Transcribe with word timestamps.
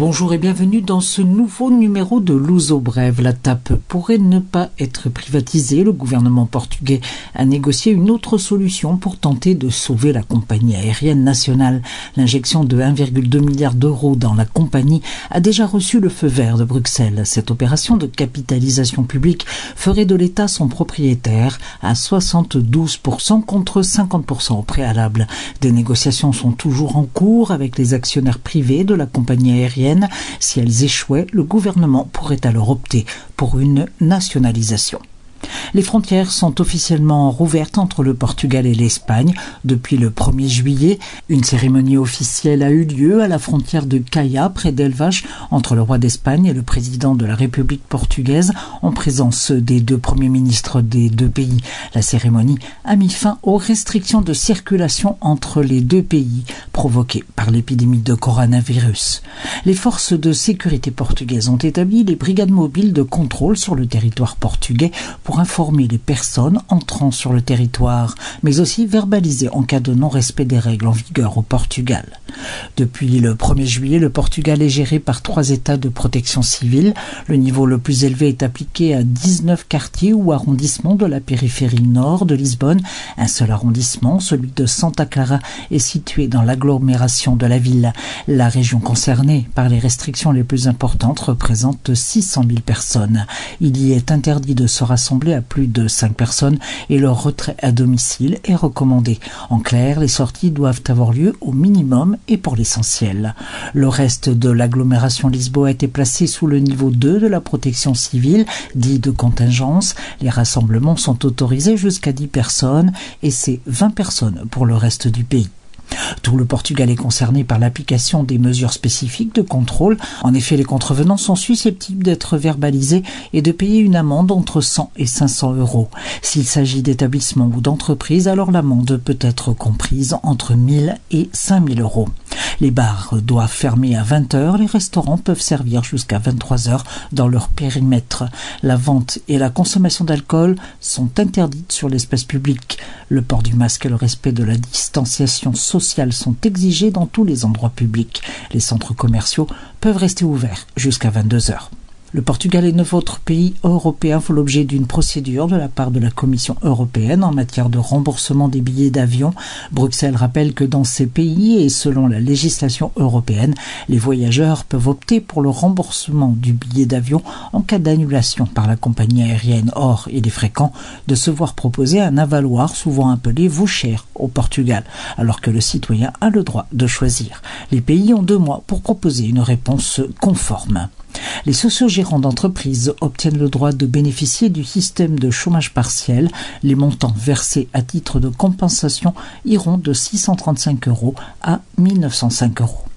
Bonjour 0.00 0.32
et 0.32 0.38
bienvenue 0.38 0.80
dans 0.80 1.02
ce 1.02 1.20
nouveau 1.20 1.70
numéro 1.70 2.20
de 2.20 2.32
Luso 2.32 2.80
Brève. 2.80 3.20
La 3.20 3.34
TAP 3.34 3.74
pourrait 3.86 4.16
ne 4.16 4.38
pas 4.38 4.70
être 4.78 5.10
privatisée. 5.10 5.84
Le 5.84 5.92
gouvernement 5.92 6.46
portugais 6.46 7.02
a 7.34 7.44
négocié 7.44 7.92
une 7.92 8.08
autre 8.08 8.38
solution 8.38 8.96
pour 8.96 9.18
tenter 9.18 9.54
de 9.54 9.68
sauver 9.68 10.14
la 10.14 10.22
compagnie 10.22 10.74
aérienne 10.74 11.22
nationale. 11.22 11.82
L'injection 12.16 12.64
de 12.64 12.78
1,2 12.78 13.40
milliard 13.40 13.74
d'euros 13.74 14.16
dans 14.16 14.32
la 14.32 14.46
compagnie 14.46 15.02
a 15.30 15.38
déjà 15.38 15.66
reçu 15.66 16.00
le 16.00 16.08
feu 16.08 16.28
vert 16.28 16.56
de 16.56 16.64
Bruxelles. 16.64 17.20
Cette 17.26 17.50
opération 17.50 17.98
de 17.98 18.06
capitalisation 18.06 19.02
publique 19.02 19.44
ferait 19.76 20.06
de 20.06 20.14
l'État 20.14 20.48
son 20.48 20.68
propriétaire 20.68 21.58
à 21.82 21.92
72% 21.92 23.44
contre 23.44 23.82
50% 23.82 24.60
au 24.60 24.62
préalable. 24.62 25.26
Des 25.60 25.72
négociations 25.72 26.32
sont 26.32 26.52
toujours 26.52 26.96
en 26.96 27.04
cours 27.04 27.50
avec 27.50 27.76
les 27.76 27.92
actionnaires 27.92 28.38
privés 28.38 28.84
de 28.84 28.94
la 28.94 29.04
compagnie 29.04 29.52
aérienne 29.52 29.89
si 30.38 30.60
elles 30.60 30.84
échouaient, 30.84 31.26
le 31.32 31.42
gouvernement 31.42 32.08
pourrait 32.12 32.44
alors 32.46 32.70
opter 32.70 33.06
pour 33.36 33.58
une 33.58 33.86
nationalisation. 34.00 35.00
Les 35.72 35.82
frontières 35.82 36.32
sont 36.32 36.60
officiellement 36.60 37.30
rouvertes 37.30 37.78
entre 37.78 38.02
le 38.02 38.14
Portugal 38.14 38.66
et 38.66 38.74
l'Espagne 38.74 39.34
depuis 39.64 39.96
le 39.96 40.10
1er 40.10 40.48
juillet. 40.48 40.98
Une 41.28 41.44
cérémonie 41.44 41.96
officielle 41.96 42.62
a 42.62 42.70
eu 42.70 42.84
lieu 42.84 43.22
à 43.22 43.28
la 43.28 43.38
frontière 43.38 43.86
de 43.86 43.98
Caia, 43.98 44.48
près 44.48 44.72
d'Elvache, 44.72 45.24
entre 45.52 45.76
le 45.76 45.82
roi 45.82 45.98
d'Espagne 45.98 46.46
et 46.46 46.52
le 46.52 46.62
président 46.62 47.14
de 47.14 47.24
la 47.24 47.36
République 47.36 47.86
portugaise, 47.88 48.52
en 48.82 48.90
présence 48.90 49.52
des 49.52 49.80
deux 49.80 49.98
premiers 49.98 50.28
ministres 50.28 50.80
des 50.80 51.08
deux 51.08 51.28
pays. 51.28 51.60
La 51.94 52.02
cérémonie 52.02 52.58
a 52.84 52.96
mis 52.96 53.10
fin 53.10 53.38
aux 53.42 53.56
restrictions 53.56 54.22
de 54.22 54.32
circulation 54.32 55.16
entre 55.20 55.62
les 55.62 55.80
deux 55.80 56.02
pays 56.02 56.44
provoquées 56.72 57.24
par 57.36 57.50
l'épidémie 57.50 57.98
de 57.98 58.14
coronavirus. 58.14 59.22
Les 59.64 59.74
forces 59.74 60.14
de 60.14 60.32
sécurité 60.32 60.90
portugaises 60.90 61.48
ont 61.48 61.58
établi 61.58 62.02
les 62.02 62.16
brigades 62.16 62.50
mobiles 62.50 62.92
de 62.92 63.02
contrôle 63.02 63.56
sur 63.56 63.74
le 63.74 63.86
territoire 63.86 64.36
portugais 64.36 64.90
informer 65.38 65.86
les 65.86 65.98
personnes 65.98 66.60
entrant 66.68 67.10
sur 67.10 67.32
le 67.32 67.42
territoire, 67.42 68.14
mais 68.42 68.58
aussi 68.58 68.86
verbaliser 68.86 69.48
en 69.50 69.62
cas 69.62 69.80
de 69.80 69.94
non-respect 69.94 70.44
des 70.44 70.58
règles 70.58 70.88
en 70.88 70.92
vigueur 70.92 71.38
au 71.38 71.42
Portugal. 71.42 72.06
Depuis 72.76 73.20
le 73.20 73.34
1er 73.34 73.66
juillet, 73.66 73.98
le 73.98 74.10
Portugal 74.10 74.62
est 74.62 74.68
géré 74.68 74.98
par 74.98 75.22
trois 75.22 75.50
États 75.50 75.76
de 75.76 75.88
protection 75.88 76.42
civile. 76.42 76.94
Le 77.28 77.36
niveau 77.36 77.66
le 77.66 77.78
plus 77.78 78.04
élevé 78.04 78.28
est 78.28 78.42
appliqué 78.42 78.94
à 78.94 79.02
19 79.02 79.66
quartiers 79.68 80.12
ou 80.12 80.32
arrondissements 80.32 80.94
de 80.94 81.06
la 81.06 81.20
périphérie 81.20 81.82
nord 81.82 82.26
de 82.26 82.34
Lisbonne. 82.34 82.80
Un 83.18 83.28
seul 83.28 83.50
arrondissement, 83.50 84.20
celui 84.20 84.50
de 84.56 84.66
Santa 84.66 85.06
Clara, 85.06 85.38
est 85.70 85.78
situé 85.78 86.28
dans 86.28 86.42
l'agglomération 86.42 87.36
de 87.36 87.46
la 87.46 87.58
ville. 87.58 87.92
La 88.26 88.48
région 88.48 88.80
concernée 88.80 89.48
par 89.54 89.68
les 89.68 89.78
restrictions 89.78 90.32
les 90.32 90.44
plus 90.44 90.68
importantes 90.68 91.20
représente 91.20 91.94
600 91.94 92.44
000 92.48 92.60
personnes. 92.60 93.26
Il 93.60 93.76
y 93.76 93.92
est 93.92 94.10
interdit 94.10 94.54
de 94.54 94.66
se 94.66 94.84
rassembler 94.84 95.19
à 95.28 95.42
plus 95.42 95.66
de 95.66 95.86
5 95.86 96.14
personnes 96.14 96.58
et 96.88 96.98
leur 96.98 97.22
retrait 97.22 97.56
à 97.60 97.72
domicile 97.72 98.38
est 98.44 98.54
recommandé. 98.54 99.20
En 99.50 99.58
clair, 99.58 100.00
les 100.00 100.08
sorties 100.08 100.50
doivent 100.50 100.82
avoir 100.88 101.12
lieu 101.12 101.36
au 101.40 101.52
minimum 101.52 102.16
et 102.28 102.36
pour 102.36 102.56
l'essentiel. 102.56 103.34
Le 103.74 103.88
reste 103.88 104.30
de 104.30 104.50
l'agglomération 104.50 105.28
Lisboa 105.28 105.68
a 105.68 105.70
été 105.70 105.88
placé 105.88 106.26
sous 106.26 106.46
le 106.46 106.58
niveau 106.58 106.90
2 106.90 107.20
de 107.20 107.26
la 107.26 107.40
protection 107.40 107.94
civile, 107.94 108.46
dit 108.74 108.98
de 108.98 109.10
contingence. 109.10 109.94
Les 110.20 110.30
rassemblements 110.30 110.96
sont 110.96 111.26
autorisés 111.26 111.76
jusqu'à 111.76 112.12
10 112.12 112.26
personnes 112.28 112.92
et 113.22 113.30
c'est 113.30 113.60
20 113.66 113.90
personnes 113.90 114.44
pour 114.50 114.66
le 114.66 114.74
reste 114.74 115.08
du 115.08 115.24
pays. 115.24 115.50
Tout 116.22 116.36
le 116.36 116.44
Portugal 116.44 116.90
est 116.90 116.96
concerné 116.96 117.44
par 117.44 117.58
l'application 117.58 118.22
des 118.22 118.38
mesures 118.38 118.72
spécifiques 118.72 119.34
de 119.34 119.42
contrôle. 119.42 119.96
En 120.22 120.34
effet, 120.34 120.56
les 120.56 120.64
contrevenants 120.64 121.16
sont 121.16 121.36
susceptibles 121.36 122.04
d'être 122.04 122.36
verbalisés 122.36 123.02
et 123.32 123.42
de 123.42 123.52
payer 123.52 123.80
une 123.80 123.96
amende 123.96 124.32
entre 124.32 124.60
100 124.60 124.92
et 124.96 125.06
500 125.06 125.54
euros. 125.54 125.88
S'il 126.22 126.44
s'agit 126.44 126.82
d'établissements 126.82 127.50
ou 127.54 127.60
d'entreprises, 127.60 128.28
alors 128.28 128.50
l'amende 128.50 129.00
peut 129.04 129.18
être 129.20 129.52
comprise 129.52 130.16
entre 130.22 130.54
1000 130.54 130.98
et 131.10 131.28
5000 131.32 131.80
euros. 131.80 132.08
Les 132.60 132.70
bars 132.70 133.14
doivent 133.22 133.50
fermer 133.50 133.96
à 133.96 134.02
20 134.02 134.34
heures, 134.34 134.58
les 134.58 134.66
restaurants 134.66 135.16
peuvent 135.16 135.40
servir 135.40 135.82
jusqu'à 135.82 136.18
23 136.18 136.68
heures 136.68 136.84
dans 137.10 137.26
leur 137.26 137.48
périmètre. 137.48 138.24
La 138.62 138.76
vente 138.76 139.18
et 139.28 139.38
la 139.38 139.48
consommation 139.48 140.04
d'alcool 140.04 140.56
sont 140.78 141.18
interdites 141.18 141.72
sur 141.72 141.88
l'espace 141.88 142.24
public. 142.24 142.78
Le 143.08 143.22
port 143.22 143.42
du 143.42 143.54
masque 143.54 143.86
et 143.86 143.88
le 143.88 143.94
respect 143.94 144.32
de 144.32 144.44
la 144.44 144.58
distanciation 144.58 145.54
sociale 145.54 146.12
sont 146.12 146.36
exigés 146.42 146.90
dans 146.90 147.06
tous 147.06 147.24
les 147.24 147.46
endroits 147.46 147.72
publics. 147.74 148.22
Les 148.52 148.60
centres 148.60 148.92
commerciaux 148.92 149.46
peuvent 149.80 149.96
rester 149.96 150.26
ouverts 150.26 150.66
jusqu'à 150.76 151.08
22 151.08 151.50
heures. 151.50 151.70
Le 152.12 152.22
Portugal 152.22 152.64
et 152.64 152.72
neuf 152.72 152.92
autres 152.92 153.20
pays 153.20 153.54
européens 153.62 154.18
font 154.18 154.32
l'objet 154.32 154.64
d'une 154.64 154.88
procédure 154.88 155.46
de 155.46 155.54
la 155.54 155.68
part 155.68 155.92
de 155.92 156.00
la 156.00 156.10
Commission 156.10 156.56
européenne 156.62 157.22
en 157.22 157.32
matière 157.32 157.68
de 157.68 157.78
remboursement 157.78 158.48
des 158.48 158.60
billets 158.60 158.90
d'avion. 158.90 159.32
Bruxelles 159.70 160.16
rappelle 160.16 160.52
que 160.52 160.64
dans 160.64 160.82
ces 160.82 161.06
pays 161.06 161.62
et 161.62 161.68
selon 161.68 162.08
la 162.08 162.18
législation 162.18 162.90
européenne, 162.96 163.54
les 163.88 163.98
voyageurs 163.98 164.64
peuvent 164.64 164.88
opter 164.88 165.20
pour 165.20 165.40
le 165.40 165.50
remboursement 165.50 166.34
du 166.36 166.52
billet 166.52 166.84
d'avion 166.84 167.22
en 167.52 167.60
cas 167.60 167.78
d'annulation 167.78 168.44
par 168.44 168.66
la 168.66 168.74
compagnie 168.74 169.22
aérienne. 169.22 169.70
Or, 169.76 170.08
il 170.10 170.26
est 170.26 170.30
fréquent 170.30 170.72
de 171.06 171.14
se 171.14 171.30
voir 171.30 171.54
proposer 171.54 172.00
un 172.00 172.18
avaloir 172.18 172.74
souvent 172.74 173.10
appelé 173.10 173.48
cher 173.66 174.06
au 174.16 174.26
Portugal, 174.26 174.82
alors 175.16 175.40
que 175.40 175.52
le 175.52 175.60
citoyen 175.60 176.12
a 176.20 176.28
le 176.28 176.42
droit 176.42 176.66
de 176.72 176.88
choisir. 176.88 177.40
Les 177.70 177.80
pays 177.80 178.12
ont 178.14 178.24
deux 178.24 178.38
mois 178.38 178.64
pour 178.66 178.82
proposer 178.82 179.26
une 179.26 179.38
réponse 179.38 180.00
conforme. 180.20 180.88
Les 181.46 181.52
sociogérants 181.52 182.18
d'entreprise 182.18 182.94
obtiennent 183.00 183.38
le 183.38 183.48
droit 183.48 183.72
de 183.72 183.86
bénéficier 183.86 184.48
du 184.48 184.64
système 184.64 185.18
de 185.18 185.30
chômage 185.30 185.72
partiel. 185.72 186.30
Les 186.62 186.74
montants 186.74 187.14
versés 187.16 187.68
à 187.72 187.82
titre 187.82 188.20
de 188.20 188.28
compensation 188.28 189.14
iront 189.44 189.78
de 189.78 189.92
635 189.92 190.88
euros 190.88 191.14
à 191.42 191.60
1905 191.78 192.60
euros. 192.60 192.89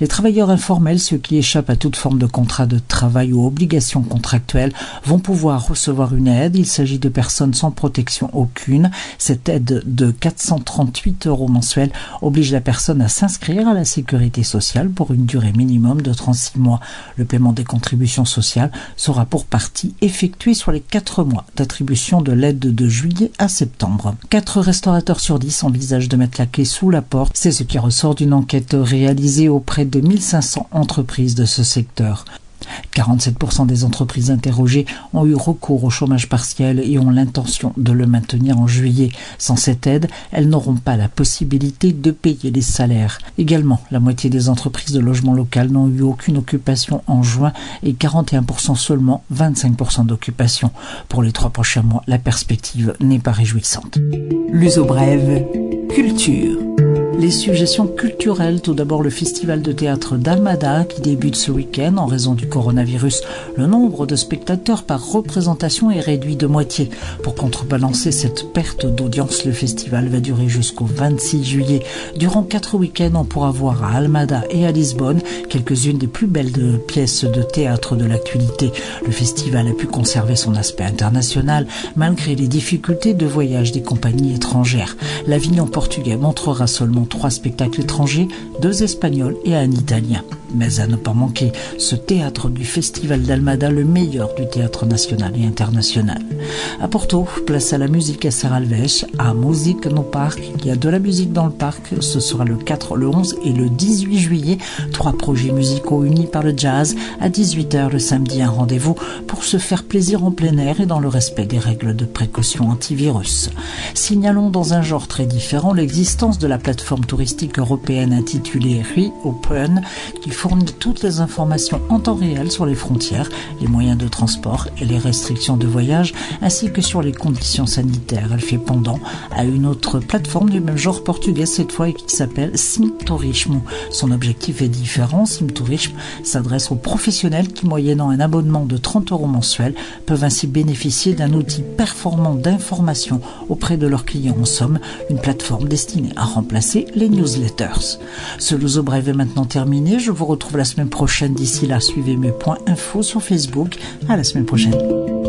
Les 0.00 0.08
travailleurs 0.08 0.50
informels, 0.50 0.98
ceux 0.98 1.18
qui 1.18 1.36
échappent 1.36 1.70
à 1.70 1.76
toute 1.76 1.96
forme 1.96 2.18
de 2.18 2.26
contrat 2.26 2.66
de 2.66 2.78
travail 2.78 3.32
ou 3.32 3.46
obligation 3.46 4.02
contractuelle, 4.02 4.72
vont 5.04 5.18
pouvoir 5.18 5.66
recevoir 5.66 6.14
une 6.14 6.28
aide. 6.28 6.56
Il 6.56 6.66
s'agit 6.66 6.98
de 6.98 7.08
personnes 7.08 7.54
sans 7.54 7.70
protection 7.70 8.30
aucune. 8.32 8.90
Cette 9.18 9.48
aide 9.48 9.82
de 9.84 10.10
438 10.10 11.26
euros 11.26 11.48
mensuels 11.48 11.92
oblige 12.22 12.52
la 12.52 12.60
personne 12.60 13.02
à 13.02 13.08
s'inscrire 13.08 13.68
à 13.68 13.74
la 13.74 13.84
sécurité 13.84 14.42
sociale 14.42 14.90
pour 14.90 15.12
une 15.12 15.26
durée 15.26 15.52
minimum 15.52 16.02
de 16.02 16.12
36 16.12 16.58
mois. 16.58 16.80
Le 17.16 17.24
paiement 17.24 17.52
des 17.52 17.64
contributions 17.64 18.24
sociales 18.24 18.72
sera 18.96 19.24
pour 19.26 19.44
partie 19.44 19.94
effectué 20.00 20.54
sur 20.54 20.72
les 20.72 20.80
4 20.80 21.24
mois 21.24 21.44
d'attribution 21.56 22.22
de 22.22 22.32
l'aide 22.32 22.58
de 22.58 22.88
juillet 22.88 23.32
à 23.38 23.48
septembre. 23.48 24.14
4 24.30 24.60
restaurateurs 24.60 25.20
sur 25.20 25.38
10 25.38 25.64
envisagent 25.64 26.08
de 26.08 26.16
mettre 26.16 26.40
la 26.40 26.46
clé 26.46 26.64
sous 26.64 26.90
la 26.90 27.02
porte. 27.02 27.32
C'est 27.34 27.52
ce 27.52 27.62
qui 27.62 27.78
ressort 27.78 28.14
d'une 28.14 28.32
enquête 28.32 28.76
réalisée 28.78 29.48
au 29.48 29.59
auprès 29.60 29.84
de 29.84 30.00
1500 30.00 30.68
entreprises 30.72 31.34
de 31.34 31.44
ce 31.44 31.62
secteur. 31.62 32.24
47% 32.94 33.66
des 33.66 33.84
entreprises 33.84 34.30
interrogées 34.30 34.86
ont 35.12 35.26
eu 35.26 35.34
recours 35.34 35.84
au 35.84 35.90
chômage 35.90 36.30
partiel 36.30 36.80
et 36.80 36.98
ont 36.98 37.10
l'intention 37.10 37.74
de 37.76 37.92
le 37.92 38.06
maintenir 38.06 38.58
en 38.58 38.66
juillet. 38.66 39.10
Sans 39.36 39.56
cette 39.56 39.86
aide, 39.86 40.08
elles 40.32 40.48
n'auront 40.48 40.76
pas 40.76 40.96
la 40.96 41.08
possibilité 41.08 41.92
de 41.92 42.10
payer 42.10 42.50
les 42.50 42.62
salaires. 42.62 43.18
Également, 43.36 43.82
la 43.90 44.00
moitié 44.00 44.30
des 44.30 44.48
entreprises 44.48 44.94
de 44.94 45.00
logement 45.00 45.34
local 45.34 45.68
n'ont 45.68 45.88
eu 45.88 46.00
aucune 46.00 46.38
occupation 46.38 47.02
en 47.06 47.22
juin 47.22 47.52
et 47.82 47.92
41% 47.92 48.76
seulement 48.76 49.24
25% 49.34 50.06
d'occupation. 50.06 50.70
Pour 51.08 51.22
les 51.22 51.32
trois 51.32 51.50
prochains 51.50 51.82
mois, 51.82 52.02
la 52.06 52.18
perspective 52.18 52.94
n'est 53.00 53.18
pas 53.18 53.32
réjouissante. 53.32 53.98
L'uso 54.50 54.86
brève, 54.86 55.44
culture. 55.90 56.58
Les 57.18 57.30
suggestions 57.30 57.86
culturelles, 57.86 58.62
tout 58.62 58.72
d'abord 58.72 59.02
le 59.02 59.10
festival 59.10 59.62
de 59.62 59.72
théâtre 59.72 60.16
d'Almada 60.16 60.84
qui 60.84 61.00
débute 61.00 61.36
ce 61.36 61.50
week-end 61.50 61.96
en 61.96 62.06
raison 62.06 62.34
du 62.34 62.48
coronavirus. 62.48 63.22
Le 63.56 63.66
nombre 63.66 64.06
de 64.06 64.16
spectateurs 64.16 64.84
par 64.84 65.12
représentation 65.12 65.90
est 65.90 66.00
réduit 66.00 66.36
de 66.36 66.46
moitié. 66.46 66.88
Pour 67.22 67.34
contrebalancer 67.34 68.12
cette 68.12 68.52
perte 68.52 68.86
d'audience, 68.86 69.44
le 69.44 69.52
festival 69.52 70.08
va 70.08 70.20
durer 70.20 70.48
jusqu'au 70.48 70.86
26 70.86 71.44
juillet. 71.44 71.82
Durant 72.16 72.42
quatre 72.42 72.76
week-ends, 72.76 73.12
on 73.14 73.24
pourra 73.24 73.50
voir 73.50 73.84
à 73.84 73.96
Almada 73.96 74.44
et 74.50 74.66
à 74.66 74.72
Lisbonne 74.72 75.20
quelques-unes 75.48 75.98
des 75.98 76.06
plus 76.06 76.26
belles 76.26 76.80
pièces 76.86 77.24
de 77.24 77.42
théâtre 77.42 77.96
de 77.96 78.06
l'actualité. 78.06 78.72
Le 79.04 79.12
festival 79.12 79.68
a 79.68 79.72
pu 79.72 79.86
conserver 79.86 80.36
son 80.36 80.54
aspect 80.54 80.84
international 80.84 81.66
malgré 81.96 82.34
les 82.34 82.48
difficultés 82.48 83.14
de 83.14 83.26
voyage 83.26 83.72
des 83.72 83.82
compagnies 83.82 84.34
étrangères. 84.34 84.96
L'Avignon 85.26 85.66
portugais 85.66 86.16
montrera 86.16 86.66
seulement 86.66 86.99
trois 87.04 87.30
spectacles 87.30 87.80
étrangers, 87.82 88.28
deux 88.60 88.82
espagnols 88.82 89.36
et 89.44 89.54
un 89.56 89.70
italien. 89.70 90.22
Mais 90.54 90.80
à 90.80 90.86
ne 90.86 90.96
pas 90.96 91.12
manquer, 91.12 91.52
ce 91.78 91.94
théâtre 91.94 92.48
du 92.48 92.64
Festival 92.64 93.22
d'Almada, 93.22 93.70
le 93.70 93.84
meilleur 93.84 94.34
du 94.34 94.48
théâtre 94.48 94.84
national 94.84 95.32
et 95.36 95.46
international. 95.46 96.20
À 96.80 96.88
Porto, 96.88 97.26
place 97.46 97.72
à 97.72 97.78
la 97.78 97.86
musique 97.86 98.26
à 98.26 98.30
Serralves, 98.32 99.06
à 99.18 99.32
Musique 99.32 99.86
no 99.86 100.02
Parc. 100.02 100.40
Il 100.58 100.66
y 100.66 100.70
a 100.70 100.76
de 100.76 100.88
la 100.88 100.98
musique 100.98 101.32
dans 101.32 101.46
le 101.46 101.52
parc. 101.52 101.94
Ce 102.00 102.18
sera 102.18 102.44
le 102.44 102.56
4, 102.56 102.96
le 102.96 103.08
11 103.08 103.36
et 103.44 103.52
le 103.52 103.68
18 103.68 104.18
juillet. 104.18 104.58
Trois 104.92 105.12
projets 105.12 105.52
musicaux 105.52 106.04
unis 106.04 106.26
par 106.26 106.42
le 106.42 106.52
jazz. 106.56 106.96
À 107.20 107.28
18h 107.28 107.90
le 107.90 107.98
samedi, 108.00 108.42
un 108.42 108.50
rendez-vous 108.50 108.96
pour 109.28 109.44
se 109.44 109.58
faire 109.58 109.84
plaisir 109.84 110.24
en 110.24 110.32
plein 110.32 110.58
air 110.58 110.80
et 110.80 110.86
dans 110.86 111.00
le 111.00 111.08
respect 111.08 111.46
des 111.46 111.58
règles 111.58 111.94
de 111.94 112.04
précaution 112.04 112.68
antivirus. 112.68 113.50
Signalons 113.94 114.50
dans 114.50 114.74
un 114.74 114.82
genre 114.82 115.06
très 115.06 115.26
différent 115.26 115.72
l'existence 115.72 116.38
de 116.38 116.48
la 116.48 116.58
plateforme 116.58 117.04
touristique 117.04 117.58
européenne 117.58 118.12
intitulée 118.12 118.49
Reopen 118.58 119.82
qui 120.22 120.30
fournit 120.30 120.64
toutes 120.78 121.02
les 121.02 121.20
informations 121.20 121.80
en 121.88 122.00
temps 122.00 122.14
réel 122.14 122.50
sur 122.50 122.66
les 122.66 122.74
frontières, 122.74 123.28
les 123.60 123.68
moyens 123.68 123.98
de 123.98 124.08
transport 124.08 124.68
et 124.80 124.84
les 124.84 124.98
restrictions 124.98 125.56
de 125.56 125.66
voyage, 125.66 126.12
ainsi 126.42 126.72
que 126.72 126.82
sur 126.82 127.02
les 127.02 127.12
conditions 127.12 127.66
sanitaires. 127.66 128.30
Elle 128.32 128.40
fait 128.40 128.58
pendant 128.58 128.98
à 129.30 129.44
une 129.44 129.66
autre 129.66 130.00
plateforme 130.00 130.50
du 130.50 130.60
même 130.60 130.76
genre 130.76 131.04
portugais 131.04 131.46
cette 131.46 131.72
fois 131.72 131.92
qui 131.92 132.14
s'appelle 132.14 132.56
Simturismo. 132.56 133.62
Son 133.90 134.10
objectif 134.10 134.62
est 134.62 134.68
différent. 134.68 135.26
Simturismo 135.26 135.94
s'adresse 136.24 136.70
aux 136.70 136.76
professionnels 136.76 137.48
qui, 137.48 137.66
moyennant 137.66 138.10
un 138.10 138.20
abonnement 138.20 138.64
de 138.64 138.76
30 138.76 139.12
euros 139.12 139.26
mensuels, 139.26 139.74
peuvent 140.06 140.24
ainsi 140.24 140.46
bénéficier 140.46 141.14
d'un 141.14 141.32
outil 141.32 141.62
performant 141.76 142.34
d'information 142.34 143.20
auprès 143.48 143.76
de 143.76 143.86
leurs 143.86 144.04
clients. 144.04 144.36
En 144.40 144.44
somme, 144.44 144.78
une 145.10 145.18
plateforme 145.18 145.68
destinée 145.68 146.12
à 146.16 146.24
remplacer 146.24 146.86
les 146.94 147.08
newsletters. 147.08 147.98
Ce 148.40 148.54
Luso 148.54 148.82
Brève 148.82 149.08
est 149.10 149.12
maintenant 149.12 149.44
terminé. 149.44 149.98
Je 149.98 150.10
vous 150.10 150.24
retrouve 150.24 150.56
la 150.56 150.64
semaine 150.64 150.88
prochaine. 150.88 151.34
D'ici 151.34 151.66
là, 151.66 151.78
suivez 151.78 152.16
mes 152.16 152.32
points 152.32 152.58
info 152.66 153.02
sur 153.02 153.22
Facebook. 153.22 153.76
À 154.08 154.16
la 154.16 154.24
semaine 154.24 154.46
prochaine. 154.46 155.19